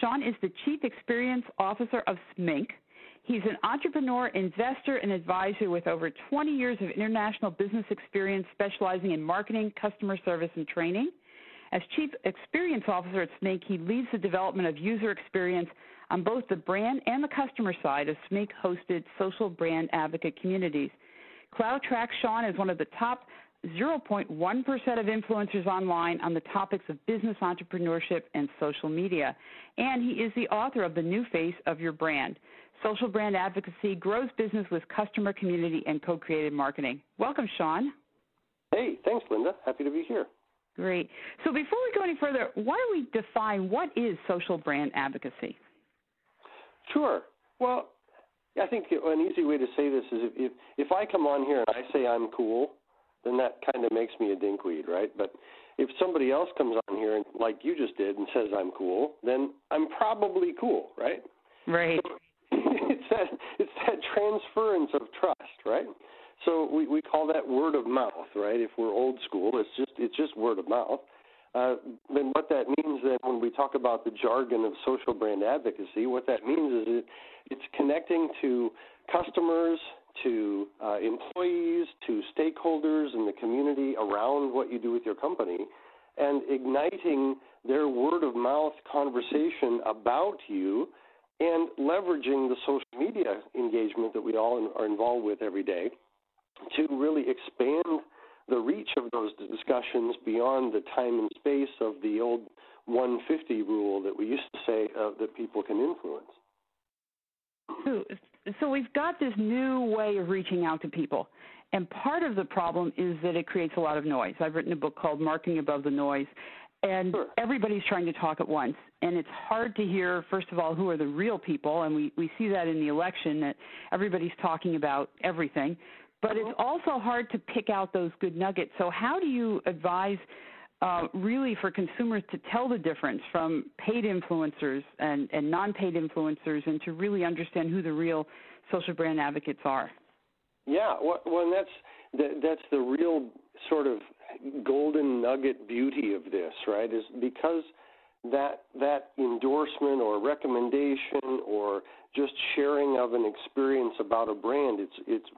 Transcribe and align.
Sean 0.00 0.22
is 0.22 0.34
the 0.42 0.52
Chief 0.64 0.84
Experience 0.84 1.44
Officer 1.58 2.02
of 2.06 2.16
Smink. 2.38 2.66
He's 3.22 3.42
an 3.42 3.56
entrepreneur, 3.64 4.28
investor, 4.28 4.96
and 4.96 5.10
advisor 5.10 5.68
with 5.68 5.86
over 5.86 6.12
20 6.30 6.50
years 6.50 6.78
of 6.80 6.90
international 6.90 7.50
business 7.50 7.84
experience 7.90 8.46
specializing 8.52 9.12
in 9.12 9.22
marketing, 9.22 9.72
customer 9.80 10.16
service, 10.24 10.50
and 10.54 10.68
training. 10.68 11.10
As 11.72 11.82
Chief 11.96 12.10
Experience 12.24 12.84
Officer 12.86 13.22
at 13.22 13.28
Smink, 13.42 13.62
he 13.66 13.78
leads 13.78 14.06
the 14.12 14.18
development 14.18 14.68
of 14.68 14.78
user 14.78 15.10
experience 15.10 15.68
on 16.10 16.22
both 16.22 16.44
the 16.48 16.56
brand 16.56 17.00
and 17.06 17.24
the 17.24 17.28
customer 17.28 17.74
side 17.82 18.08
of 18.08 18.16
Smink 18.30 18.50
hosted 18.62 19.02
social 19.18 19.50
brand 19.50 19.88
advocate 19.92 20.40
communities. 20.40 20.90
Klout 21.58 21.82
tracks 21.82 22.14
Sean 22.22 22.44
is 22.44 22.56
one 22.56 22.70
of 22.70 22.78
the 22.78 22.86
top 22.98 23.26
0.1% 23.78 24.28
of 25.00 25.06
influencers 25.06 25.66
online 25.66 26.20
on 26.20 26.34
the 26.34 26.40
topics 26.52 26.84
of 26.88 27.04
business 27.06 27.36
entrepreneurship 27.40 28.22
and 28.34 28.48
social 28.60 28.88
media. 28.88 29.36
And 29.78 30.02
he 30.02 30.22
is 30.22 30.32
the 30.36 30.48
author 30.48 30.82
of 30.82 30.94
The 30.94 31.02
New 31.02 31.24
Face 31.32 31.54
of 31.66 31.80
Your 31.80 31.92
Brand 31.92 32.38
Social 32.82 33.08
Brand 33.08 33.36
Advocacy 33.36 33.94
Grows 33.94 34.28
Business 34.36 34.66
with 34.70 34.82
Customer 34.94 35.32
Community 35.32 35.82
and 35.86 36.02
Co 36.02 36.16
Created 36.16 36.52
Marketing. 36.52 37.00
Welcome, 37.18 37.48
Sean. 37.56 37.92
Hey, 38.70 38.96
thanks, 39.04 39.24
Linda. 39.30 39.52
Happy 39.64 39.84
to 39.84 39.90
be 39.90 40.04
here. 40.06 40.26
Great. 40.76 41.08
So 41.44 41.52
before 41.52 41.78
we 41.84 41.98
go 41.98 42.04
any 42.04 42.16
further, 42.20 42.50
why 42.54 42.76
don't 42.76 42.92
we 42.92 43.20
define 43.20 43.70
what 43.70 43.90
is 43.96 44.18
social 44.28 44.58
brand 44.58 44.90
advocacy? 44.94 45.56
Sure. 46.92 47.22
Well, 47.58 47.88
I 48.62 48.66
think 48.66 48.86
an 48.90 49.28
easy 49.30 49.44
way 49.44 49.58
to 49.58 49.66
say 49.76 49.88
this 49.88 50.04
is 50.12 50.20
if, 50.22 50.32
if, 50.36 50.52
if 50.76 50.92
I 50.92 51.06
come 51.06 51.26
on 51.26 51.46
here 51.46 51.64
and 51.66 51.76
I 51.76 51.92
say 51.92 52.06
I'm 52.06 52.28
cool, 52.36 52.72
then 53.26 53.36
that 53.38 53.58
kind 53.72 53.84
of 53.84 53.92
makes 53.92 54.12
me 54.20 54.32
a 54.32 54.36
dinkweed, 54.36 54.88
right? 54.88 55.10
But 55.16 55.32
if 55.78 55.90
somebody 55.98 56.30
else 56.30 56.48
comes 56.56 56.76
on 56.88 56.96
here 56.96 57.16
and 57.16 57.24
like 57.38 57.58
you 57.62 57.76
just 57.76 57.96
did 57.98 58.16
and 58.16 58.26
says 58.32 58.48
I'm 58.56 58.70
cool, 58.70 59.14
then 59.22 59.52
I'm 59.70 59.88
probably 59.88 60.54
cool, 60.58 60.88
right? 60.96 61.22
Right. 61.66 62.00
So 62.04 62.16
it's 62.52 63.02
that 63.10 63.26
it's 63.58 63.70
that 63.86 63.96
transference 64.14 64.90
of 64.94 65.02
trust, 65.20 65.58
right? 65.66 65.86
So 66.44 66.68
we 66.72 66.86
we 66.86 67.02
call 67.02 67.26
that 67.32 67.46
word 67.46 67.74
of 67.74 67.86
mouth, 67.86 68.30
right? 68.34 68.60
If 68.60 68.70
we're 68.78 68.92
old 68.92 69.18
school, 69.26 69.50
it's 69.54 69.68
just 69.76 69.92
it's 69.98 70.16
just 70.16 70.36
word 70.36 70.58
of 70.58 70.68
mouth. 70.68 71.00
Uh, 71.54 71.76
then 72.14 72.30
what 72.32 72.48
that 72.50 72.66
means 72.68 73.00
then 73.02 73.16
when 73.22 73.40
we 73.40 73.50
talk 73.50 73.74
about 73.74 74.04
the 74.04 74.10
jargon 74.22 74.64
of 74.64 74.72
social 74.84 75.14
brand 75.14 75.42
advocacy, 75.42 76.04
what 76.04 76.26
that 76.26 76.44
means 76.44 76.82
is 76.82 76.84
it, 76.86 77.04
it's 77.50 77.62
connecting 77.74 78.28
to 78.42 78.70
customers, 79.10 79.78
to 80.22 80.66
uh, 80.82 80.98
employees, 80.98 81.86
to 82.06 82.22
stakeholders 82.36 83.14
in 83.14 83.26
the 83.26 83.32
community 83.38 83.94
around 83.96 84.52
what 84.52 84.70
you 84.70 84.78
do 84.78 84.92
with 84.92 85.02
your 85.04 85.14
company, 85.14 85.58
and 86.18 86.42
igniting 86.48 87.36
their 87.66 87.88
word 87.88 88.22
of 88.22 88.34
mouth 88.34 88.72
conversation 88.90 89.80
about 89.84 90.36
you 90.48 90.88
and 91.40 91.68
leveraging 91.78 92.48
the 92.48 92.56
social 92.64 92.98
media 92.98 93.40
engagement 93.54 94.12
that 94.14 94.22
we 94.22 94.36
all 94.36 94.72
are 94.78 94.86
involved 94.86 95.24
with 95.24 95.42
every 95.42 95.62
day 95.62 95.90
to 96.74 96.86
really 96.90 97.24
expand 97.28 98.00
the 98.48 98.56
reach 98.56 98.88
of 98.96 99.04
those 99.12 99.32
discussions 99.50 100.16
beyond 100.24 100.72
the 100.72 100.82
time 100.94 101.18
and 101.18 101.30
space 101.36 101.74
of 101.80 101.94
the 102.02 102.20
old 102.20 102.40
150 102.86 103.62
rule 103.62 104.02
that 104.02 104.16
we 104.16 104.26
used 104.26 104.44
to 104.52 104.58
say 104.66 104.88
uh, 104.98 105.10
that 105.18 105.34
people 105.36 105.62
can 105.62 105.78
influence. 105.78 106.30
So 108.60 108.70
we've 108.70 108.92
got 108.92 109.18
this 109.18 109.32
new 109.36 109.82
way 109.82 110.18
of 110.18 110.28
reaching 110.28 110.64
out 110.64 110.80
to 110.82 110.88
people. 110.88 111.28
And 111.72 111.90
part 111.90 112.22
of 112.22 112.36
the 112.36 112.44
problem 112.44 112.92
is 112.96 113.16
that 113.22 113.34
it 113.34 113.46
creates 113.46 113.74
a 113.76 113.80
lot 113.80 113.98
of 113.98 114.04
noise. 114.04 114.34
I've 114.38 114.54
written 114.54 114.72
a 114.72 114.76
book 114.76 114.96
called 114.96 115.20
Marketing 115.20 115.58
Above 115.58 115.82
the 115.82 115.90
Noise, 115.90 116.28
and 116.84 117.12
sure. 117.12 117.26
everybody's 117.38 117.82
trying 117.88 118.06
to 118.06 118.12
talk 118.12 118.40
at 118.40 118.48
once. 118.48 118.76
And 119.02 119.16
it's 119.16 119.28
hard 119.48 119.74
to 119.76 119.82
hear, 119.84 120.24
first 120.30 120.46
of 120.52 120.60
all, 120.60 120.76
who 120.76 120.88
are 120.90 120.96
the 120.96 121.06
real 121.06 121.38
people. 121.38 121.82
And 121.82 121.94
we, 121.94 122.12
we 122.16 122.30
see 122.38 122.48
that 122.48 122.68
in 122.68 122.78
the 122.78 122.86
election, 122.86 123.40
that 123.40 123.56
everybody's 123.92 124.32
talking 124.40 124.76
about 124.76 125.10
everything 125.22 125.76
but 126.22 126.36
it's 126.36 126.48
uh-huh. 126.58 126.64
also 126.64 126.98
hard 126.98 127.30
to 127.30 127.38
pick 127.38 127.70
out 127.70 127.92
those 127.92 128.10
good 128.20 128.36
nuggets. 128.36 128.70
So, 128.78 128.90
how 128.90 129.20
do 129.20 129.26
you 129.26 129.60
advise 129.66 130.18
uh, 130.82 131.08
really 131.14 131.56
for 131.60 131.70
consumers 131.70 132.22
to 132.30 132.38
tell 132.52 132.68
the 132.68 132.78
difference 132.78 133.22
from 133.32 133.64
paid 133.78 134.04
influencers 134.04 134.84
and, 134.98 135.28
and 135.32 135.50
non 135.50 135.72
paid 135.72 135.94
influencers 135.94 136.66
and 136.66 136.80
to 136.82 136.92
really 136.92 137.24
understand 137.24 137.70
who 137.70 137.82
the 137.82 137.92
real 137.92 138.26
social 138.70 138.94
brand 138.94 139.20
advocates 139.20 139.60
are? 139.64 139.90
Yeah, 140.66 140.96
well, 141.00 141.20
well 141.24 141.50
that's 141.50 141.68
the, 142.12 142.40
that's 142.42 142.62
the 142.70 142.78
real 142.78 143.28
sort 143.68 143.86
of 143.86 143.98
golden 144.64 145.22
nugget 145.22 145.66
beauty 145.66 146.12
of 146.14 146.24
this, 146.24 146.52
right? 146.66 146.92
Is 146.92 147.04
because 147.20 147.62
that 148.30 148.62
that 148.78 149.12
endorsement 149.18 150.00
or 150.00 150.20
recommendation 150.20 151.40
or 151.46 151.82
just 152.14 152.32
sharing 152.54 152.98
of 152.98 153.12
an 153.12 153.24
experience 153.24 153.94
about 154.00 154.28
a 154.28 154.34
brand, 154.34 154.80
it's 154.80 154.92
it's 155.06 155.28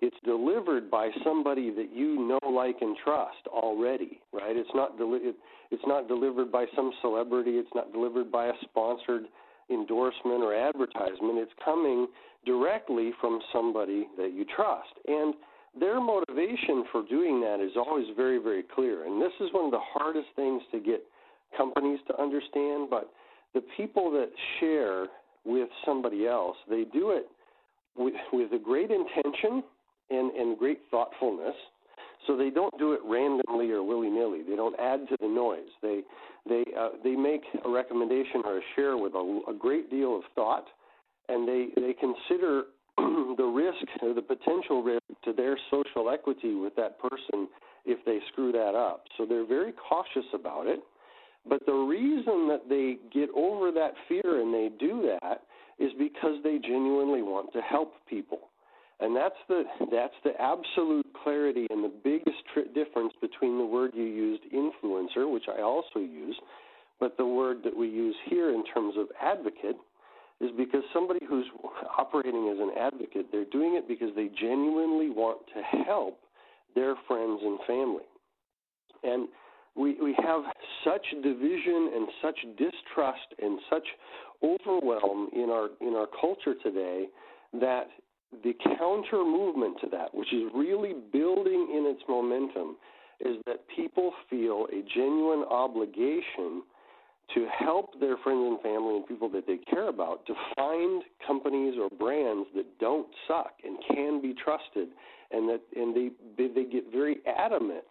it's 0.00 0.16
delivered 0.24 0.90
by 0.90 1.10
somebody 1.24 1.70
that 1.70 1.88
you 1.94 2.26
know, 2.28 2.50
like, 2.50 2.76
and 2.80 2.96
trust 3.02 3.46
already, 3.48 4.20
right? 4.32 4.56
It's 4.56 4.70
not 4.74 4.96
deli- 4.96 5.20
it, 5.20 5.36
it's 5.70 5.82
not 5.86 6.08
delivered 6.08 6.52
by 6.52 6.66
some 6.76 6.92
celebrity. 7.00 7.52
It's 7.52 7.74
not 7.74 7.92
delivered 7.92 8.30
by 8.30 8.46
a 8.46 8.52
sponsored 8.62 9.24
endorsement 9.70 10.42
or 10.42 10.54
advertisement. 10.54 11.38
It's 11.38 11.52
coming 11.64 12.06
directly 12.46 13.10
from 13.20 13.40
somebody 13.52 14.06
that 14.16 14.32
you 14.32 14.44
trust, 14.54 14.92
and 15.06 15.34
their 15.78 16.00
motivation 16.00 16.84
for 16.90 17.02
doing 17.08 17.40
that 17.40 17.60
is 17.60 17.72
always 17.76 18.06
very, 18.16 18.38
very 18.38 18.62
clear. 18.74 19.04
And 19.06 19.20
this 19.20 19.32
is 19.40 19.48
one 19.52 19.66
of 19.66 19.70
the 19.70 19.80
hardest 19.80 20.28
things 20.34 20.62
to 20.72 20.80
get 20.80 21.02
companies 21.56 22.00
to 22.08 22.20
understand. 22.20 22.88
But 22.90 23.10
the 23.54 23.62
people 23.76 24.10
that 24.12 24.30
share 24.58 25.06
with 25.44 25.68
somebody 25.84 26.26
else, 26.26 26.56
they 26.68 26.84
do 26.92 27.10
it 27.10 27.26
with, 27.96 28.14
with 28.32 28.52
a 28.52 28.58
great 28.58 28.90
intention 28.90 29.62
and, 30.10 30.32
and 30.32 30.58
great 30.58 30.80
thoughtfulness. 30.90 31.54
So 32.26 32.36
they 32.36 32.50
don't 32.50 32.76
do 32.78 32.92
it 32.92 33.00
randomly 33.04 33.70
or 33.70 33.82
willy 33.82 34.10
nilly. 34.10 34.42
They 34.48 34.56
don't 34.56 34.78
add 34.78 35.08
to 35.08 35.16
the 35.20 35.28
noise. 35.28 35.70
They 35.82 36.02
they 36.48 36.64
uh, 36.78 36.90
they 37.04 37.14
make 37.14 37.42
a 37.64 37.70
recommendation 37.70 38.42
or 38.44 38.58
a 38.58 38.60
share 38.74 38.96
with 38.96 39.14
a, 39.14 39.40
a 39.48 39.54
great 39.54 39.90
deal 39.90 40.16
of 40.16 40.22
thought, 40.34 40.66
and 41.28 41.46
they 41.46 41.68
they 41.76 41.94
consider 41.94 42.64
the 42.96 43.44
risk 43.44 43.86
or 44.02 44.14
the 44.14 44.22
potential 44.22 44.82
risk 44.82 45.02
to 45.24 45.32
their 45.32 45.56
social 45.70 46.10
equity 46.10 46.54
with 46.54 46.74
that 46.76 46.98
person 46.98 47.48
if 47.86 48.04
they 48.04 48.18
screw 48.32 48.52
that 48.52 48.74
up. 48.74 49.04
So 49.16 49.24
they're 49.24 49.46
very 49.46 49.72
cautious 49.72 50.28
about 50.34 50.66
it. 50.66 50.80
But 51.48 51.64
the 51.64 51.72
reason 51.72 52.48
that 52.48 52.68
they 52.68 52.96
get 53.12 53.30
over 53.34 53.70
that 53.72 53.92
fear 54.08 54.42
and 54.42 54.52
they 54.52 54.70
do 54.78 55.08
that 55.20 55.42
is 55.78 55.92
because 55.98 56.42
they 56.42 56.58
genuinely 56.58 57.22
want 57.22 57.52
to 57.52 57.60
help 57.60 57.94
people. 58.08 58.40
And 59.00 59.14
that's 59.14 59.36
the 59.48 59.62
that's 59.92 60.14
the 60.24 60.32
absolute 60.40 61.06
clarity 61.22 61.66
and 61.70 61.84
the 61.84 61.92
biggest 62.02 62.42
difference 62.74 63.12
between 63.20 63.58
the 63.58 63.64
word 63.64 63.92
you 63.94 64.02
used 64.02 64.42
influencer, 64.52 65.32
which 65.32 65.44
I 65.48 65.62
also 65.62 66.00
use, 66.00 66.36
but 66.98 67.16
the 67.16 67.26
word 67.26 67.58
that 67.64 67.76
we 67.76 67.88
use 67.88 68.16
here 68.28 68.52
in 68.52 68.64
terms 68.64 68.94
of 68.98 69.06
advocate 69.22 69.76
is 70.40 70.50
because 70.56 70.82
somebody 70.92 71.20
who's 71.28 71.46
operating 71.96 72.48
as 72.48 72.58
an 72.60 72.70
advocate, 72.78 73.26
they're 73.30 73.44
doing 73.46 73.74
it 73.74 73.86
because 73.88 74.10
they 74.16 74.30
genuinely 74.40 75.10
want 75.10 75.38
to 75.54 75.62
help 75.84 76.20
their 76.74 76.94
friends 77.06 77.40
and 77.42 77.58
family. 77.66 78.04
And 79.02 79.28
we, 79.76 79.94
we 80.00 80.14
have 80.24 80.42
such 80.84 81.06
division 81.22 81.90
and 81.94 82.08
such 82.20 82.38
distrust 82.56 83.34
and 83.40 83.60
such 83.70 83.86
overwhelm 84.42 85.28
in 85.32 85.50
our 85.50 85.68
in 85.80 85.94
our 85.94 86.06
culture 86.20 86.54
today 86.62 87.06
that 87.60 87.88
the 88.42 88.54
counter 88.78 89.24
movement 89.24 89.78
to 89.80 89.88
that, 89.90 90.14
which 90.14 90.32
is 90.32 90.44
really 90.54 90.94
building 91.12 91.68
in 91.74 91.86
its 91.86 92.02
momentum, 92.08 92.76
is 93.20 93.36
that 93.46 93.60
people 93.74 94.12
feel 94.30 94.66
a 94.72 94.82
genuine 94.94 95.44
obligation 95.50 96.62
to 97.34 97.46
help 97.58 97.98
their 98.00 98.16
friends 98.18 98.46
and 98.46 98.60
family 98.60 98.96
and 98.96 99.06
people 99.06 99.28
that 99.28 99.46
they 99.46 99.58
care 99.70 99.88
about 99.88 100.24
to 100.26 100.34
find 100.56 101.02
companies 101.26 101.74
or 101.78 101.88
brands 101.98 102.48
that 102.54 102.66
don't 102.78 103.08
suck 103.26 103.52
and 103.64 103.76
can 103.86 104.22
be 104.22 104.34
trusted 104.42 104.88
and 105.30 105.48
that 105.48 105.60
and 105.76 105.94
they 105.94 106.10
they, 106.38 106.48
they 106.48 106.64
get 106.64 106.90
very 106.90 107.18
adamant 107.26 107.84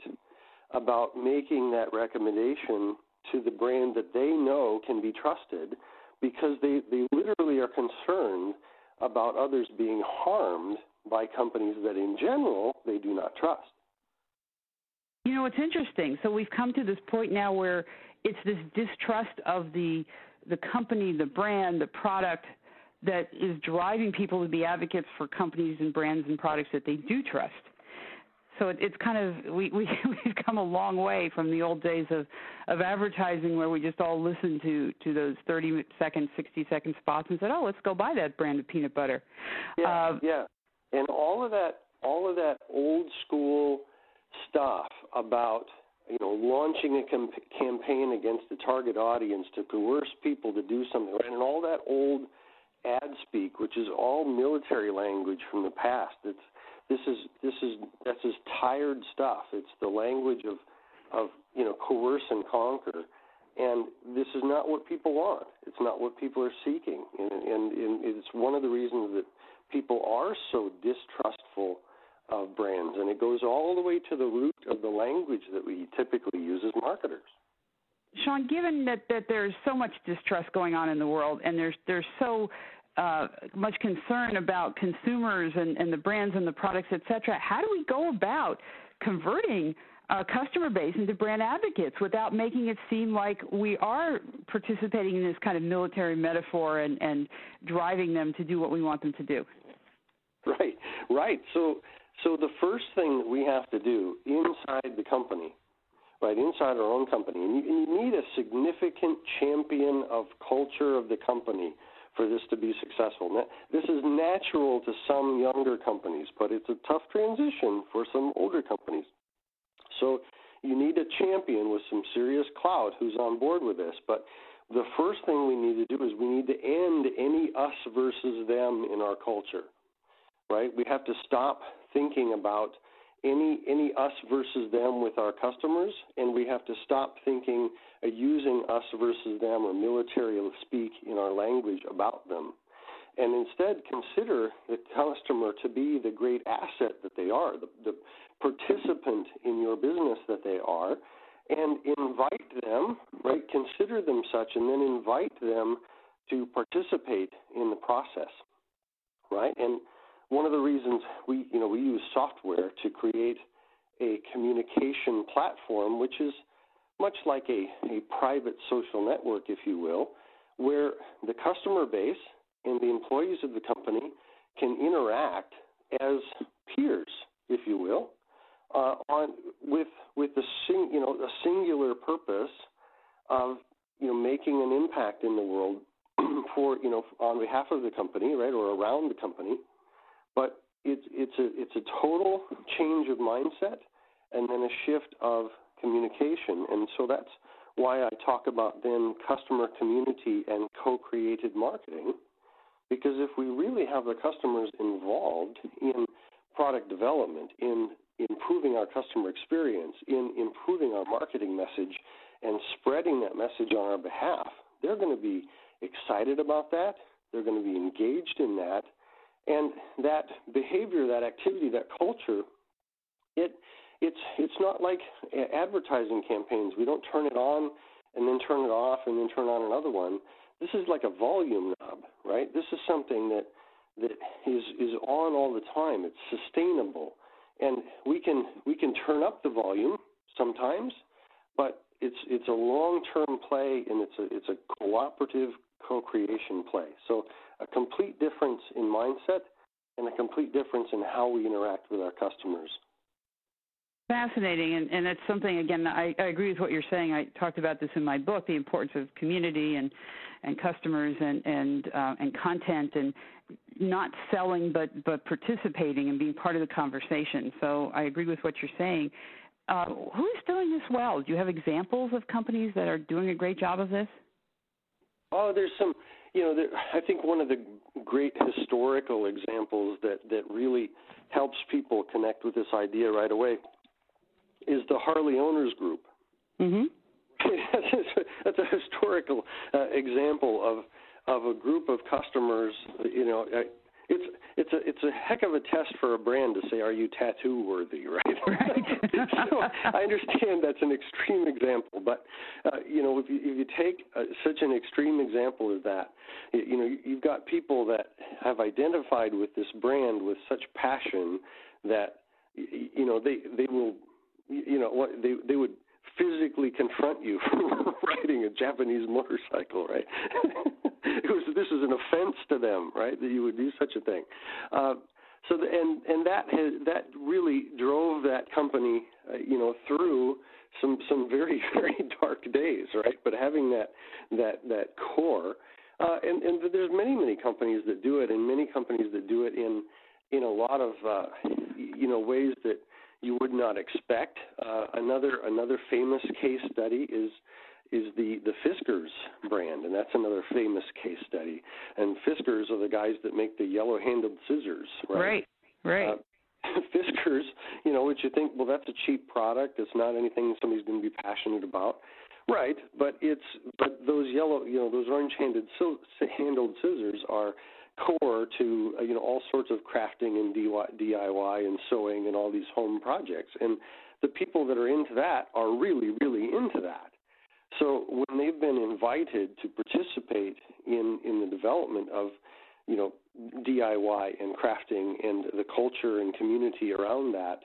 about 0.71 1.15
making 1.15 1.71
that 1.71 1.87
recommendation 1.93 2.95
to 3.31 3.41
the 3.43 3.51
brand 3.51 3.95
that 3.95 4.13
they 4.13 4.31
know 4.31 4.81
can 4.85 5.01
be 5.01 5.11
trusted 5.11 5.77
because 6.21 6.57
they, 6.61 6.81
they 6.89 7.05
literally 7.11 7.59
are 7.59 7.67
concerned 7.67 8.55
about 9.01 9.37
others 9.37 9.67
being 9.77 10.01
harmed 10.05 10.77
by 11.09 11.25
companies 11.25 11.75
that 11.83 11.95
in 11.95 12.17
general 12.19 12.73
they 12.85 12.97
do 12.97 13.13
not 13.13 13.35
trust. 13.35 13.61
You 15.25 15.35
know, 15.35 15.45
it's 15.45 15.57
interesting. 15.61 16.17
So 16.23 16.31
we've 16.31 16.49
come 16.49 16.73
to 16.73 16.83
this 16.83 16.97
point 17.07 17.31
now 17.31 17.51
where 17.51 17.85
it's 18.23 18.37
this 18.45 18.57
distrust 18.75 19.39
of 19.45 19.71
the 19.73 20.05
the 20.49 20.57
company, 20.71 21.11
the 21.11 21.25
brand, 21.25 21.81
the 21.81 21.87
product 21.87 22.45
that 23.03 23.29
is 23.33 23.59
driving 23.63 24.11
people 24.11 24.41
to 24.41 24.47
be 24.47 24.63
advocates 24.63 25.07
for 25.17 25.27
companies 25.27 25.77
and 25.81 25.93
brands 25.93 26.25
and 26.27 26.37
products 26.37 26.69
that 26.71 26.85
they 26.85 26.95
do 26.95 27.21
trust. 27.21 27.51
So 28.59 28.69
it, 28.69 28.77
it's 28.79 28.95
kind 29.03 29.17
of 29.17 29.53
we, 29.53 29.69
we 29.69 29.87
we've 30.25 30.35
come 30.45 30.57
a 30.57 30.63
long 30.63 30.97
way 30.97 31.31
from 31.33 31.51
the 31.51 31.61
old 31.61 31.81
days 31.81 32.05
of 32.09 32.25
of 32.67 32.81
advertising 32.81 33.55
where 33.55 33.69
we 33.69 33.79
just 33.79 33.99
all 33.99 34.21
listened 34.21 34.61
to 34.63 34.93
to 35.03 35.13
those 35.13 35.35
30 35.47 35.83
second, 35.99 36.29
60 36.35 36.65
second 36.69 36.95
spots 36.99 37.27
and 37.29 37.39
said, 37.39 37.51
"Oh, 37.51 37.63
let's 37.63 37.77
go 37.83 37.93
buy 37.93 38.13
that 38.15 38.37
brand 38.37 38.59
of 38.59 38.67
peanut 38.67 38.93
butter." 38.93 39.23
Yeah, 39.77 39.85
uh, 39.87 40.19
yeah, 40.21 40.45
and 40.93 41.07
all 41.09 41.43
of 41.43 41.51
that 41.51 41.81
all 42.03 42.29
of 42.29 42.35
that 42.35 42.57
old 42.69 43.07
school 43.25 43.81
stuff 44.49 44.87
about 45.15 45.65
you 46.09 46.17
know 46.21 46.29
launching 46.29 47.03
a 47.05 47.09
com- 47.09 47.31
campaign 47.57 48.17
against 48.17 48.45
a 48.51 48.65
target 48.65 48.97
audience 48.97 49.45
to 49.55 49.63
coerce 49.63 50.09
people 50.23 50.53
to 50.53 50.61
do 50.61 50.85
something 50.91 51.13
right 51.13 51.31
and 51.31 51.41
all 51.41 51.61
that 51.61 51.79
old 51.87 52.21
ad 52.85 53.09
speak 53.27 53.59
which 53.59 53.77
is 53.77 53.87
all 53.97 54.23
military 54.25 54.91
language 54.91 55.39
from 55.51 55.63
the 55.63 55.71
past 55.71 56.15
it's 56.23 56.39
this 56.89 56.99
is 57.07 57.17
this 57.43 57.53
is 57.61 57.75
this 58.05 58.15
is 58.23 58.33
tired 58.61 58.99
stuff. 59.13 59.43
It's 59.53 59.67
the 59.81 59.87
language 59.87 60.45
of 60.45 60.57
of 61.11 61.29
you 61.55 61.63
know 61.63 61.75
coerce 61.87 62.23
and 62.29 62.43
conquer. 62.49 63.03
And 63.59 63.87
this 64.15 64.27
is 64.35 64.43
not 64.43 64.69
what 64.69 64.87
people 64.87 65.13
want. 65.15 65.47
It's 65.65 65.77
not 65.81 65.99
what 65.99 66.15
people 66.19 66.43
are 66.43 66.51
seeking. 66.63 67.03
And, 67.17 67.31
and, 67.31 67.71
and 67.71 67.99
it's 68.05 68.27
one 68.31 68.53
of 68.53 68.61
the 68.61 68.69
reasons 68.69 69.15
that 69.15 69.25
people 69.71 69.99
are 70.05 70.35
so 70.51 70.71
distrustful 70.83 71.79
of 72.29 72.55
brands, 72.55 72.95
and 72.99 73.09
it 73.09 73.19
goes 73.19 73.39
all 73.41 73.73
the 73.73 73.81
way 73.81 73.99
to 74.09 74.15
the 74.15 74.25
root 74.25 74.55
of 74.69 74.81
the 74.81 74.87
language 74.87 75.41
that 75.53 75.65
we 75.65 75.87
typically 75.95 76.39
use 76.39 76.61
as 76.65 76.71
marketers. 76.79 77.23
Sean, 78.25 78.47
given 78.47 78.83
that, 78.85 79.03
that 79.09 79.25
there's 79.27 79.53
so 79.65 79.73
much 79.73 79.91
distrust 80.05 80.51
going 80.51 80.75
on 80.75 80.89
in 80.89 80.99
the 80.99 81.07
world, 81.07 81.39
and 81.43 81.57
there's 81.57 81.75
there's 81.87 82.05
so 82.19 82.49
uh, 82.97 83.27
much 83.55 83.75
concern 83.79 84.37
about 84.37 84.75
consumers 84.75 85.53
and, 85.55 85.77
and 85.77 85.91
the 85.93 85.97
brands 85.97 86.35
and 86.35 86.47
the 86.47 86.51
products, 86.51 86.87
et 86.91 87.01
cetera, 87.07 87.37
how 87.39 87.61
do 87.61 87.67
we 87.71 87.83
go 87.85 88.09
about 88.09 88.59
converting 89.01 89.75
a 90.09 90.23
customer 90.23 90.69
base 90.69 90.93
into 90.97 91.13
brand 91.13 91.41
advocates 91.41 91.95
without 91.99 92.33
making 92.33 92.67
it 92.67 92.77
seem 92.89 93.13
like 93.13 93.41
we 93.51 93.77
are 93.77 94.19
participating 94.47 95.17
in 95.17 95.23
this 95.23 95.35
kind 95.43 95.57
of 95.57 95.63
military 95.63 96.15
metaphor 96.15 96.79
and, 96.79 97.01
and 97.01 97.27
driving 97.65 98.13
them 98.13 98.33
to 98.37 98.43
do 98.43 98.59
what 98.59 98.71
we 98.71 98.81
want 98.81 99.01
them 99.01 99.13
to 99.13 99.23
do? 99.23 99.45
Right, 100.45 100.77
right. 101.09 101.41
So 101.53 101.81
so 102.23 102.35
the 102.35 102.47
first 102.59 102.85
thing 102.95 103.19
that 103.19 103.27
we 103.27 103.43
have 103.45 103.69
to 103.69 103.79
do 103.79 104.17
inside 104.25 104.95
the 104.95 105.03
company, 105.07 105.53
right, 106.21 106.37
inside 106.37 106.77
our 106.77 106.91
own 106.91 107.05
company, 107.07 107.43
and 107.43 107.57
you, 107.57 107.69
and 107.69 107.87
you 107.87 108.05
need 108.05 108.13
a 108.13 108.21
significant 108.35 109.19
champion 109.39 110.05
of 110.09 110.25
culture 110.47 110.95
of 110.95 111.09
the 111.09 111.17
company 111.25 111.73
for 112.17 112.27
this 112.27 112.41
to 112.49 112.57
be 112.57 112.73
successful. 112.81 113.29
This 113.71 113.83
is 113.85 114.01
natural 114.03 114.81
to 114.81 114.91
some 115.07 115.39
younger 115.39 115.77
companies, 115.77 116.27
but 116.37 116.51
it's 116.51 116.67
a 116.67 116.75
tough 116.87 117.03
transition 117.11 117.83
for 117.91 118.05
some 118.11 118.33
older 118.35 118.61
companies. 118.61 119.05
So 119.99 120.21
you 120.63 120.75
need 120.77 120.97
a 120.97 121.05
champion 121.19 121.71
with 121.71 121.81
some 121.89 122.01
serious 122.13 122.45
clout 122.61 122.93
who's 122.99 123.15
on 123.15 123.39
board 123.39 123.61
with 123.63 123.77
this. 123.77 123.95
But 124.07 124.25
the 124.69 124.83
first 124.97 125.19
thing 125.25 125.47
we 125.47 125.55
need 125.55 125.87
to 125.87 125.97
do 125.97 126.03
is 126.03 126.11
we 126.19 126.27
need 126.27 126.47
to 126.47 126.57
end 126.61 127.05
any 127.17 127.51
us 127.55 127.77
versus 127.95 128.47
them 128.47 128.87
in 128.91 128.99
our 129.01 129.15
culture 129.15 129.63
right? 130.49 130.69
We 130.75 130.83
have 130.87 131.05
to 131.05 131.13
stop 131.25 131.61
thinking 131.93 132.35
about 132.37 132.71
any 133.23 133.59
any 133.67 133.91
us 133.97 134.11
versus 134.29 134.71
them 134.71 135.01
with 135.01 135.17
our 135.17 135.31
customers, 135.31 135.93
and 136.17 136.33
we 136.33 136.45
have 136.47 136.65
to 136.65 136.73
stop 136.85 137.15
thinking 137.25 137.69
uh, 138.03 138.07
using 138.07 138.63
us 138.69 138.83
versus 138.99 139.39
them 139.41 139.65
or 139.65 139.73
military 139.73 140.39
speak 140.61 140.91
in 141.05 141.17
our 141.17 141.31
language 141.31 141.81
about 141.89 142.27
them, 142.29 142.53
and 143.17 143.47
instead 143.47 143.81
consider 143.89 144.49
the 144.69 144.77
customer 144.95 145.51
to 145.61 145.69
be 145.69 145.99
the 146.03 146.11
great 146.11 146.41
asset 146.45 146.93
that 147.03 147.15
they 147.15 147.29
are, 147.29 147.53
the, 147.57 147.67
the 147.83 147.95
participant 148.39 149.27
in 149.43 149.61
your 149.61 149.75
business 149.75 150.19
that 150.27 150.43
they 150.43 150.59
are, 150.65 150.95
and 151.49 151.79
invite 151.97 152.63
them, 152.63 152.97
right? 153.23 153.41
Consider 153.51 154.01
them 154.01 154.21
such, 154.31 154.49
and 154.55 154.69
then 154.69 154.81
invite 154.81 155.39
them 155.41 155.77
to 156.29 156.45
participate 156.47 157.31
in 157.55 157.69
the 157.69 157.75
process, 157.75 158.31
right? 159.31 159.53
And 159.57 159.81
one 160.29 160.45
of 160.45 160.51
the 160.51 160.57
reasons 160.57 161.01
we 161.27 161.45
you 161.51 161.59
know 161.59 161.67
we 161.67 161.79
use 161.79 162.01
software 162.13 162.71
to 162.83 162.89
create 162.89 163.37
a 164.01 164.19
communication 164.31 165.25
platform 165.33 165.99
which 165.99 166.13
is 166.19 166.33
much 166.99 167.15
like 167.25 167.43
a, 167.49 167.65
a 167.91 167.99
private 168.19 168.55
social 168.69 169.07
network 169.07 169.43
if 169.49 169.59
you 169.65 169.79
will 169.79 170.09
where 170.57 170.91
the 171.25 171.33
customer 171.33 171.85
base 171.85 172.17
and 172.65 172.81
the 172.81 172.89
employees 172.89 173.37
of 173.43 173.53
the 173.53 173.61
company 173.61 174.11
can 174.59 174.77
interact 174.81 175.53
as 176.01 176.17
peers 176.75 177.07
if 177.49 177.61
you 177.65 177.77
will 177.77 178.09
uh, 178.75 178.95
on 179.09 179.29
with 179.63 179.87
with 180.15 180.31
the 180.35 180.41
sing, 180.67 180.89
you 180.91 180.99
know 180.99 181.13
a 181.13 181.29
singular 181.43 181.93
purpose 181.93 182.51
of 183.29 183.57
you 183.99 184.07
know 184.07 184.13
making 184.13 184.61
an 184.61 184.71
impact 184.71 185.23
in 185.23 185.35
the 185.35 185.41
world 185.41 185.77
for 186.55 186.77
you 186.83 186.89
know 186.89 187.05
on 187.19 187.39
behalf 187.39 187.67
of 187.71 187.81
the 187.81 187.91
company 187.91 188.33
right 188.35 188.53
or 188.53 188.75
around 188.75 189.09
the 189.09 189.15
company 189.19 189.55
but 190.37 190.61
it's 190.85 191.01
it's 191.11 191.33
a 191.39 191.49
it's 191.57 191.75
a 191.75 191.81
total 191.99 192.43
change 192.77 193.09
of 193.09 193.17
mindset 193.17 193.81
and 194.31 194.47
then 194.47 194.61
a 194.61 194.69
shift 194.85 195.15
of 195.19 195.47
communication. 195.81 196.65
And 196.69 196.87
so 196.95 197.07
that's 197.07 197.33
why 197.75 198.03
I 198.03 198.09
talk 198.23 198.45
about 198.45 198.83
then 198.83 199.15
customer 199.27 199.67
community 199.79 200.43
and 200.47 200.69
co-created 200.81 201.55
marketing. 201.55 202.13
Because 202.89 203.15
if 203.15 203.31
we 203.37 203.45
really 203.45 203.85
have 203.85 204.05
the 204.05 204.13
customers 204.13 204.69
involved 204.79 205.57
in 205.81 206.05
product 206.55 206.87
development, 206.87 207.49
in 207.59 207.89
improving 208.29 208.75
our 208.75 208.85
customer 208.85 209.29
experience, 209.29 209.95
in 210.07 210.33
improving 210.37 210.93
our 210.93 211.05
marketing 211.05 211.57
message, 211.57 211.95
and 212.43 212.59
spreading 212.79 213.21
that 213.21 213.35
message 213.35 213.73
on 213.73 213.91
our 213.91 213.97
behalf, 213.97 214.47
they're 214.81 214.95
going 214.95 215.15
to 215.15 215.21
be 215.21 215.43
excited 215.81 216.39
about 216.39 216.69
that. 216.71 216.93
They're 217.31 217.43
going 217.43 217.61
to 217.61 217.67
be 217.67 217.75
engaged 217.75 218.39
in 218.39 218.55
that, 218.57 218.83
and 219.47 219.71
that 220.03 220.25
behavior, 220.53 221.07
that 221.07 221.23
activity, 221.23 221.69
that 221.69 221.87
culture, 221.97 222.41
it 223.35 223.51
it's 224.01 224.17
it's 224.37 224.53
not 224.59 224.81
like 224.81 224.99
advertising 225.53 226.21
campaigns. 226.27 226.73
We 226.77 226.85
don't 226.85 227.03
turn 227.11 227.25
it 227.25 227.35
on 227.35 227.71
and 228.15 228.27
then 228.27 228.39
turn 228.47 228.61
it 228.65 228.69
off 228.69 228.99
and 229.05 229.17
then 229.17 229.29
turn 229.35 229.47
on 229.47 229.65
another 229.65 229.89
one. 229.89 230.19
This 230.59 230.69
is 230.73 230.87
like 230.87 231.03
a 231.03 231.09
volume 231.09 231.73
knob, 231.79 231.99
right? 232.25 232.53
This 232.53 232.65
is 232.71 232.79
something 232.87 233.29
that 233.29 233.45
that 234.01 234.11
is 234.11 234.63
is 234.79 234.93
on 235.07 235.33
all 235.33 235.53
the 235.53 235.61
time. 235.73 236.05
It's 236.05 236.15
sustainable, 236.29 237.13
and 237.59 237.77
we 238.05 238.19
can 238.19 238.45
we 238.65 238.75
can 238.75 238.93
turn 239.05 239.23
up 239.23 239.43
the 239.43 239.49
volume 239.49 239.97
sometimes, 240.37 240.93
but 241.55 241.83
it's 242.01 242.17
it's 242.27 242.47
a 242.47 242.51
long 242.51 243.01
term 243.13 243.39
play 243.47 243.83
and 243.89 244.01
it's 244.01 244.19
a 244.19 244.35
it's 244.35 244.49
a 244.49 244.55
cooperative 244.77 245.51
co-creation 245.87 246.63
play. 246.69 246.87
So 247.07 247.25
a 247.61 247.67
complete 247.67 248.19
difference 248.19 248.61
in 248.75 248.83
mindset 248.83 249.41
and 249.97 250.07
a 250.07 250.15
complete 250.15 250.53
difference 250.53 250.87
in 250.93 251.01
how 251.01 251.27
we 251.27 251.45
interact 251.45 251.89
with 251.91 252.01
our 252.01 252.11
customers. 252.11 252.69
Fascinating, 254.07 254.75
and, 254.75 254.89
and 254.89 255.05
it's 255.05 255.19
something 255.27 255.57
again. 255.57 255.85
I, 255.85 256.15
I 256.17 256.25
agree 256.25 256.49
with 256.49 256.59
what 256.59 256.71
you're 256.71 256.83
saying. 256.89 257.11
I 257.13 257.25
talked 257.37 257.57
about 257.57 257.79
this 257.81 257.89
in 257.95 258.03
my 258.05 258.17
book, 258.17 258.47
the 258.47 258.55
importance 258.55 258.91
of 258.95 259.13
community 259.15 259.75
and 259.75 259.91
and 260.43 260.57
customers 260.61 261.15
and 261.19 261.45
and 261.45 261.87
uh, 261.93 262.15
and 262.19 262.37
content 262.41 262.91
and 262.95 263.13
not 263.79 264.11
selling, 264.31 264.71
but 264.71 265.03
but 265.03 265.25
participating 265.25 266.07
and 266.07 266.17
being 266.17 266.33
part 266.33 266.55
of 266.55 266.61
the 266.61 266.73
conversation. 266.73 267.51
So 267.59 267.91
I 267.93 268.03
agree 268.03 268.25
with 268.25 268.39
what 268.43 268.53
you're 268.61 268.71
saying. 268.77 269.11
Uh, 269.67 269.85
who's 270.15 270.39
doing 270.47 270.71
this 270.71 270.83
well? 270.89 271.21
Do 271.21 271.31
you 271.33 271.37
have 271.37 271.49
examples 271.49 272.11
of 272.13 272.25
companies 272.27 272.71
that 272.75 272.87
are 272.87 272.97
doing 272.97 273.29
a 273.29 273.35
great 273.35 273.59
job 273.59 273.81
of 273.81 273.89
this? 273.89 274.07
Oh, 275.33 275.51
there's 275.53 275.71
some. 275.77 275.93
You 276.37 276.43
know, 276.43 276.55
there, 276.55 276.67
I 276.93 277.01
think 277.01 277.23
one 277.23 277.41
of 277.41 277.47
the 277.47 277.57
great 278.05 278.31
historical 278.55 279.25
examples 279.25 279.97
that 280.03 280.19
that 280.29 280.43
really 280.51 280.91
helps 281.29 281.57
people 281.71 282.03
connect 282.11 282.45
with 282.45 282.53
this 282.53 282.67
idea 282.75 283.11
right 283.11 283.31
away 283.31 283.55
is 284.67 284.81
the 284.87 284.99
Harley 284.99 285.39
Owners 285.39 285.73
Group. 285.79 286.01
Mm-hmm. 286.61 286.83
that's, 288.43 288.59
a, 288.59 288.65
historical 288.69 289.45
uh, 289.73 289.87
example 289.91 290.61
of 290.63 290.85
of 291.35 291.45
a 291.47 291.59
group 291.59 291.89
of 291.89 292.01
customers. 292.07 292.75
You 293.03 293.25
know, 293.25 293.47
uh, 293.51 293.61
it's 294.71 294.73
a 294.73 294.89
it's 294.89 295.03
a 295.03 295.11
heck 295.27 295.43
of 295.43 295.53
a 295.53 295.59
test 295.59 295.95
for 295.99 296.13
a 296.13 296.17
brand 296.17 296.55
to 296.55 296.61
say, 296.69 296.81
are 296.81 296.91
you 296.91 297.07
tattoo 297.07 297.63
worthy, 297.67 298.07
right? 298.07 298.23
Right. 298.47 299.29
so 299.49 299.61
I 299.61 300.03
understand 300.03 300.63
that's 300.63 300.81
an 300.81 300.91
extreme 300.91 301.47
example, 301.47 302.01
but 302.03 302.25
uh, 302.65 302.77
you 302.87 303.03
know, 303.03 303.19
if 303.19 303.29
you, 303.29 303.39
if 303.41 303.57
you 303.57 303.65
take 303.77 304.05
uh, 304.15 304.23
such 304.45 304.59
an 304.61 304.73
extreme 304.73 305.19
example 305.19 305.75
as 305.75 305.83
that, 305.83 306.11
you 306.53 306.77
know, 306.77 306.95
you've 307.03 307.21
got 307.21 307.45
people 307.45 307.85
that 307.87 308.07
have 308.43 308.59
identified 308.59 309.33
with 309.33 309.53
this 309.55 309.67
brand 309.81 310.21
with 310.21 310.37
such 310.49 310.63
passion 310.75 311.39
that 311.83 312.21
you 312.55 313.05
know 313.05 313.19
they 313.19 313.37
they 313.55 313.67
will 313.71 313.93
you 314.49 314.79
know 314.79 314.89
what 314.89 315.09
they 315.21 315.35
they 315.47 315.55
would 315.55 315.71
physically 316.17 316.71
confront 316.71 317.23
you 317.23 317.39
for 317.51 317.93
riding 318.03 318.45
a 318.45 318.49
Japanese 318.49 319.07
motorcycle, 319.09 319.87
right? 319.87 320.05
it 321.03 321.29
was 321.29 321.43
this 321.55 321.67
is 321.67 321.83
an 321.83 321.93
offense 321.93 322.35
to 322.49 322.59
them, 322.59 322.91
right? 322.95 323.19
That 323.19 323.31
you 323.31 323.43
would 323.43 323.57
do 323.57 323.71
such 323.79 323.95
a 323.95 324.01
thing. 324.01 324.23
Uh, 324.71 324.95
so 325.49 325.57
the, 325.57 325.65
and 325.65 326.01
and 326.07 326.25
that 326.25 326.45
has 326.51 326.73
that 326.85 327.07
really 327.17 327.65
drove 327.77 328.23
that 328.23 328.51
company, 328.53 329.03
uh, 329.29 329.37
you 329.37 329.57
know, 329.57 329.73
through 329.87 330.37
some 330.81 330.97
some 331.09 331.29
very 331.29 331.61
very 331.73 331.95
dark 332.21 332.43
days, 332.53 332.87
right? 332.95 333.15
But 333.23 333.33
having 333.33 333.69
that 333.71 333.91
that 334.31 334.67
that 334.67 334.87
core, 335.15 335.55
uh, 335.99 336.17
and 336.23 336.43
and 336.43 336.59
there's 336.71 336.89
many 336.91 337.15
many 337.15 337.35
companies 337.35 337.81
that 337.87 338.03
do 338.03 338.19
it, 338.19 338.29
and 338.29 338.45
many 338.45 338.65
companies 338.65 339.07
that 339.13 339.27
do 339.27 339.45
it 339.45 339.53
in 339.55 339.83
in 340.31 340.43
a 340.43 340.49
lot 340.49 340.81
of 340.81 340.93
uh, 341.07 341.25
you 341.75 342.07
know 342.07 342.19
ways 342.19 342.53
that 342.63 342.77
you 343.21 343.37
would 343.41 343.53
not 343.53 343.77
expect. 343.77 344.37
Uh, 344.63 344.85
another 344.93 345.39
another 345.45 345.79
famous 345.89 346.21
case 346.41 346.59
study 346.71 347.07
is 347.09 347.31
is 347.91 348.05
the 348.15 348.39
the 348.45 348.53
Fiskars 348.65 349.49
brand, 349.49 349.85
and 349.85 349.93
that's 349.93 350.09
another 350.13 350.43
famous 350.53 350.83
case 351.01 351.17
study. 351.27 351.61
And 351.97 352.17
Fiskars 352.27 352.69
are 352.69 352.79
the 352.79 352.89
guys 352.89 353.15
that 353.23 353.35
make 353.35 353.57
the 353.57 353.65
yellow-handled 353.65 354.37
scissors, 354.47 354.87
right? 355.09 355.19
Right. 355.19 355.47
Right. 355.83 356.09
Uh, 356.09 356.17
Fiskars, 356.95 357.43
you 357.85 357.93
know, 357.93 358.03
which 358.03 358.19
you 358.23 358.29
think, 358.31 358.51
well, 358.55 358.67
that's 358.67 358.87
a 358.89 358.93
cheap 359.05 359.27
product. 359.29 359.79
It's 359.79 359.91
not 359.95 360.15
anything 360.15 360.53
somebody's 360.59 360.85
going 360.85 361.01
to 361.01 361.09
be 361.09 361.15
passionate 361.15 361.63
about, 361.63 361.97
right? 362.49 362.75
But 362.97 363.17
it's 363.21 363.41
but 363.77 363.99
those 364.05 364.27
yellow, 364.33 364.65
you 364.65 364.77
know, 364.77 364.91
those 364.91 365.07
orange-handed 365.09 365.63
handled 366.37 366.71
scissors 366.81 367.21
are 367.29 367.53
core 367.97 368.47
to 368.57 368.93
uh, 368.99 369.03
you 369.03 369.13
know 369.13 369.19
all 369.19 369.41
sorts 369.51 369.69
of 369.71 369.79
crafting 369.79 370.39
and 370.39 370.55
DIY 370.55 371.65
and 371.65 371.79
sewing 371.89 372.27
and 372.27 372.35
all 372.35 372.51
these 372.51 372.67
home 372.73 372.99
projects. 372.99 373.51
And 373.59 373.77
the 374.21 374.27
people 374.27 374.65
that 374.67 374.77
are 374.77 374.87
into 374.87 375.13
that 375.15 375.47
are 375.53 375.75
really, 375.75 376.11
really 376.21 376.45
into 376.45 376.79
that. 376.81 377.11
So 377.79 378.05
when 378.09 378.37
they've 378.37 378.59
been 378.59 378.77
invited 378.77 379.49
to 379.61 379.67
participate 379.67 380.57
in 380.85 381.19
in 381.25 381.41
the 381.41 381.55
development 381.55 382.09
of 382.09 382.29
you 382.87 382.95
know 382.95 383.13
DIY 383.67 384.41
and 384.41 384.55
crafting 384.55 385.13
and 385.23 385.45
the 385.53 385.65
culture 385.75 386.21
and 386.21 386.33
community 386.35 386.93
around 386.93 387.33
that, 387.33 387.59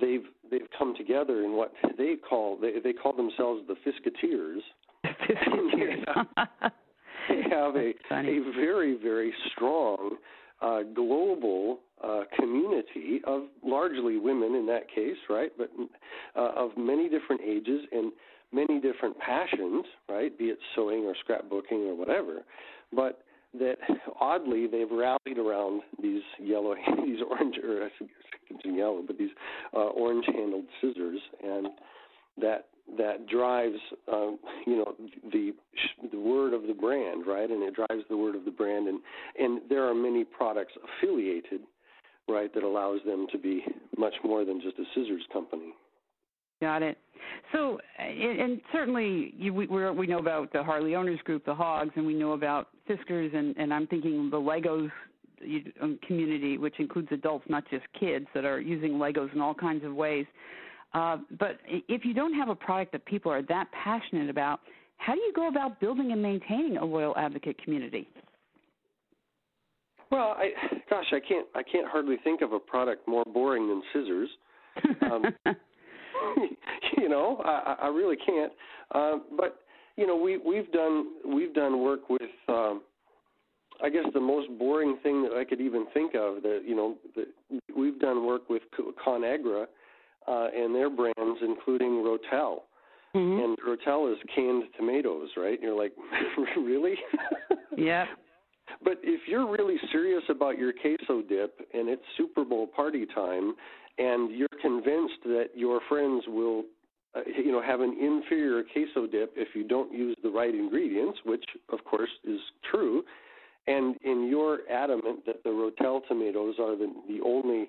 they've 0.00 0.24
they've 0.50 0.68
come 0.78 0.94
together 0.96 1.42
in 1.42 1.52
what 1.52 1.72
they 1.98 2.14
call 2.16 2.56
they 2.56 2.80
they 2.82 2.92
call 2.92 3.14
themselves 3.14 3.62
the 3.66 3.74
Fiskateers. 3.84 4.60
Fiskateers. 5.04 6.26
they 7.30 7.42
have 7.50 7.76
a 7.76 7.92
a 8.10 8.52
very 8.56 8.96
very 9.02 9.32
strong 9.52 10.16
uh, 10.60 10.80
global 10.94 11.78
uh, 12.04 12.22
community 12.38 13.20
of 13.26 13.42
largely 13.62 14.18
women 14.18 14.54
in 14.54 14.66
that 14.66 14.88
case, 14.94 15.16
right? 15.28 15.50
But 15.56 15.70
uh, 16.36 16.52
of 16.56 16.70
many 16.76 17.08
different 17.08 17.40
ages 17.42 17.80
and 17.92 18.12
many 18.52 18.80
different 18.80 19.18
passions, 19.18 19.84
right? 20.08 20.36
Be 20.36 20.46
it 20.46 20.58
sewing 20.74 21.04
or 21.04 21.14
scrapbooking 21.14 21.88
or 21.88 21.94
whatever. 21.94 22.40
But 22.92 23.22
that 23.58 23.76
oddly 24.20 24.66
they've 24.66 24.90
rallied 24.90 25.38
around 25.38 25.82
these 26.02 26.22
yellow, 26.38 26.74
these 27.04 27.20
orange, 27.28 27.56
or 27.58 27.84
I 27.84 27.88
think 27.98 28.10
it's 28.50 28.60
yellow, 28.64 29.02
but 29.06 29.18
these 29.18 29.30
uh, 29.74 29.88
orange-handled 29.88 30.64
scissors, 30.80 31.20
and 31.42 31.68
that 32.40 32.66
that 33.00 33.26
drives 33.26 33.78
um, 34.12 34.38
you 34.66 34.76
know 34.76 34.94
the 35.32 35.52
the 36.12 36.18
word 36.18 36.52
of 36.52 36.62
the 36.66 36.74
brand, 36.74 37.26
right? 37.26 37.50
And 37.50 37.62
it 37.62 37.74
drives 37.74 38.04
the 38.08 38.16
word 38.16 38.36
of 38.36 38.44
the 38.44 38.50
brand, 38.50 38.88
and 38.88 39.00
and 39.38 39.62
there 39.68 39.84
are 39.88 39.94
many 39.94 40.24
products 40.24 40.72
affiliated, 40.76 41.62
right, 42.28 42.52
that 42.54 42.62
allows 42.62 43.00
them 43.06 43.26
to 43.32 43.38
be 43.38 43.64
much 43.96 44.14
more 44.24 44.44
than 44.44 44.60
just 44.60 44.78
a 44.78 44.84
scissors 44.94 45.22
company. 45.32 45.72
Got 46.60 46.82
it. 46.82 46.98
So, 47.52 47.78
and 47.98 48.60
certainly 48.72 49.32
you, 49.36 49.54
we 49.54 49.66
we 49.66 50.06
know 50.06 50.18
about 50.18 50.52
the 50.52 50.62
Harley 50.62 50.94
Owners 50.94 51.20
Group, 51.24 51.46
the 51.46 51.54
Hogs, 51.54 51.92
and 51.96 52.06
we 52.06 52.14
know 52.14 52.32
about 52.32 52.68
Fiskars, 52.88 53.34
and 53.34 53.56
and 53.56 53.72
I'm 53.72 53.86
thinking 53.86 54.28
the 54.30 54.36
Legos 54.36 54.90
um, 55.80 55.98
community, 56.06 56.58
which 56.58 56.74
includes 56.78 57.08
adults, 57.12 57.46
not 57.48 57.64
just 57.70 57.84
kids, 57.98 58.26
that 58.34 58.44
are 58.44 58.60
using 58.60 58.92
Legos 58.92 59.32
in 59.32 59.40
all 59.40 59.54
kinds 59.54 59.84
of 59.84 59.94
ways. 59.94 60.26
Uh, 60.92 61.18
but 61.38 61.58
if 61.66 62.04
you 62.04 62.12
don't 62.12 62.34
have 62.34 62.48
a 62.48 62.54
product 62.54 62.92
that 62.92 63.04
people 63.04 63.30
are 63.30 63.42
that 63.42 63.68
passionate 63.72 64.28
about, 64.28 64.60
how 64.96 65.14
do 65.14 65.20
you 65.20 65.32
go 65.34 65.48
about 65.48 65.80
building 65.80 66.12
and 66.12 66.20
maintaining 66.20 66.76
a 66.76 66.84
loyal 66.84 67.16
advocate 67.16 67.62
community? 67.62 68.08
Well, 70.10 70.36
I, 70.36 70.50
gosh, 70.90 71.06
I 71.12 71.20
can't 71.20 71.46
I 71.54 71.62
can't 71.62 71.86
hardly 71.88 72.16
think 72.24 72.42
of 72.42 72.52
a 72.52 72.58
product 72.58 73.06
more 73.06 73.24
boring 73.24 73.68
than 73.68 73.82
scissors. 73.92 74.28
Um, 75.02 75.24
you 76.98 77.08
know, 77.08 77.40
I, 77.44 77.76
I 77.82 77.86
really 77.88 78.16
can't. 78.16 78.52
Uh, 78.92 79.18
but 79.36 79.60
you 79.96 80.06
know, 80.06 80.16
we 80.16 80.36
we've 80.38 80.70
done 80.72 81.06
we've 81.26 81.54
done 81.54 81.80
work 81.82 82.10
with. 82.10 82.22
Um, 82.48 82.82
I 83.82 83.88
guess 83.88 84.04
the 84.12 84.20
most 84.20 84.48
boring 84.58 84.98
thing 85.02 85.22
that 85.22 85.32
I 85.32 85.44
could 85.44 85.60
even 85.60 85.86
think 85.94 86.14
of 86.14 86.42
that 86.42 86.62
you 86.66 86.74
know 86.74 86.96
that 87.16 87.26
we've 87.74 87.98
done 88.00 88.26
work 88.26 88.50
with 88.50 88.62
ConAgra 89.06 89.66
uh, 90.26 90.48
and 90.54 90.74
their 90.74 90.90
brands, 90.90 91.40
including 91.42 92.04
Rotel. 92.04 92.60
Mm-hmm. 93.14 93.42
And 93.42 93.58
Rotel 93.58 94.12
is 94.12 94.18
canned 94.34 94.64
tomatoes, 94.76 95.28
right? 95.36 95.54
And 95.54 95.62
you're 95.62 95.76
like, 95.78 95.92
really? 96.56 96.94
yeah. 97.76 98.06
But 98.84 98.98
if 99.02 99.22
you're 99.26 99.50
really 99.50 99.76
serious 99.90 100.22
about 100.30 100.56
your 100.56 100.72
queso 100.72 101.22
dip 101.22 101.58
and 101.74 101.88
it's 101.88 102.02
Super 102.16 102.44
Bowl 102.44 102.68
party 102.68 103.04
time, 103.04 103.54
and 103.98 104.30
you're 104.30 104.48
convinced 104.62 105.22
that 105.24 105.48
your 105.54 105.80
friends 105.88 106.22
will, 106.28 106.62
uh, 107.14 107.20
you 107.36 107.50
know, 107.50 107.60
have 107.60 107.80
an 107.80 107.96
inferior 108.00 108.62
queso 108.72 109.06
dip 109.06 109.32
if 109.36 109.48
you 109.54 109.66
don't 109.66 109.92
use 109.92 110.16
the 110.22 110.30
right 110.30 110.54
ingredients, 110.54 111.18
which 111.26 111.44
of 111.72 111.84
course 111.84 112.10
is 112.24 112.38
true, 112.70 113.02
and 113.66 113.96
in 114.02 114.28
you're 114.28 114.60
adamant 114.70 115.26
that 115.26 115.42
the 115.44 115.50
Rotel 115.50 116.00
tomatoes 116.06 116.54
are 116.60 116.76
the 116.76 116.92
the 117.08 117.20
only 117.24 117.68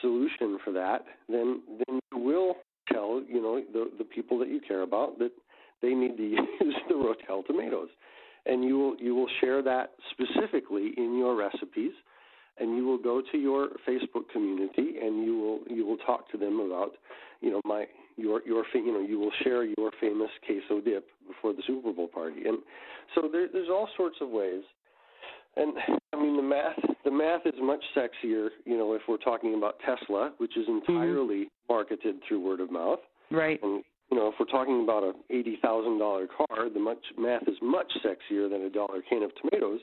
solution 0.00 0.58
for 0.64 0.72
that, 0.72 1.04
then 1.28 1.62
then 1.86 2.00
you 2.12 2.18
will 2.18 2.56
tell 2.92 3.22
you 3.28 3.40
know 3.42 3.62
the 3.72 3.90
the 3.98 4.04
people 4.04 4.38
that 4.38 4.48
you 4.48 4.60
care 4.66 4.82
about 4.82 5.18
that 5.18 5.32
they 5.82 5.94
need 5.94 6.16
to 6.16 6.22
use 6.24 6.76
the 6.88 6.94
Rotel 6.94 7.44
tomatoes, 7.46 7.88
and 8.46 8.64
you 8.64 8.78
will 8.78 8.96
you 8.98 9.14
will 9.14 9.28
share 9.40 9.62
that 9.62 9.92
specifically 10.12 10.92
in 10.96 11.16
your 11.18 11.36
recipes, 11.36 11.92
and 12.58 12.76
you 12.76 12.84
will 12.84 12.98
go 12.98 13.22
to 13.32 13.38
your 13.38 13.68
Facebook 13.88 14.28
community 14.32 14.96
and 15.02 15.24
you 15.24 15.38
will 15.38 15.60
you 15.74 15.84
will 15.86 15.98
talk 15.98 16.30
to 16.30 16.38
them 16.38 16.60
about 16.60 16.92
you 17.40 17.50
know 17.50 17.60
my 17.64 17.86
your 18.16 18.42
your 18.46 18.64
you 18.74 18.92
know 18.92 19.00
you 19.00 19.18
will 19.18 19.32
share 19.42 19.64
your 19.64 19.90
famous 20.00 20.30
queso 20.46 20.80
dip 20.80 21.06
before 21.26 21.52
the 21.52 21.62
Super 21.66 21.92
Bowl 21.92 22.08
party, 22.08 22.46
and 22.46 22.58
so 23.14 23.28
there, 23.30 23.46
there's 23.52 23.68
all 23.68 23.88
sorts 23.96 24.16
of 24.20 24.28
ways. 24.30 24.62
And 25.58 25.72
I 26.12 26.16
mean 26.16 26.36
the 26.36 26.42
math 26.42 26.78
the 27.06 27.12
math 27.12 27.46
is 27.46 27.54
much 27.62 27.82
sexier, 27.96 28.48
you 28.64 28.76
know, 28.76 28.92
if 28.92 29.02
we're 29.08 29.16
talking 29.16 29.54
about 29.54 29.76
Tesla, 29.78 30.32
which 30.38 30.56
is 30.56 30.66
mm-hmm. 30.66 30.92
entirely 30.92 31.44
mm-hmm. 31.44 31.72
marketed 31.72 32.16
through 32.26 32.44
word 32.44 32.60
of 32.60 32.70
mouth. 32.70 32.98
Right. 33.30 33.62
And 33.62 33.82
you 34.10 34.16
know, 34.16 34.28
if 34.28 34.34
we're 34.38 34.46
talking 34.46 34.82
about 34.82 35.02
a 35.04 35.12
eighty 35.30 35.58
thousand 35.62 35.98
dollar 35.98 36.26
car, 36.26 36.68
the 36.68 36.80
much 36.80 36.98
math 37.16 37.42
is 37.46 37.56
much 37.62 37.90
sexier 38.04 38.50
than 38.50 38.62
a 38.62 38.70
dollar 38.70 39.02
can 39.08 39.22
of 39.22 39.30
tomatoes, 39.40 39.80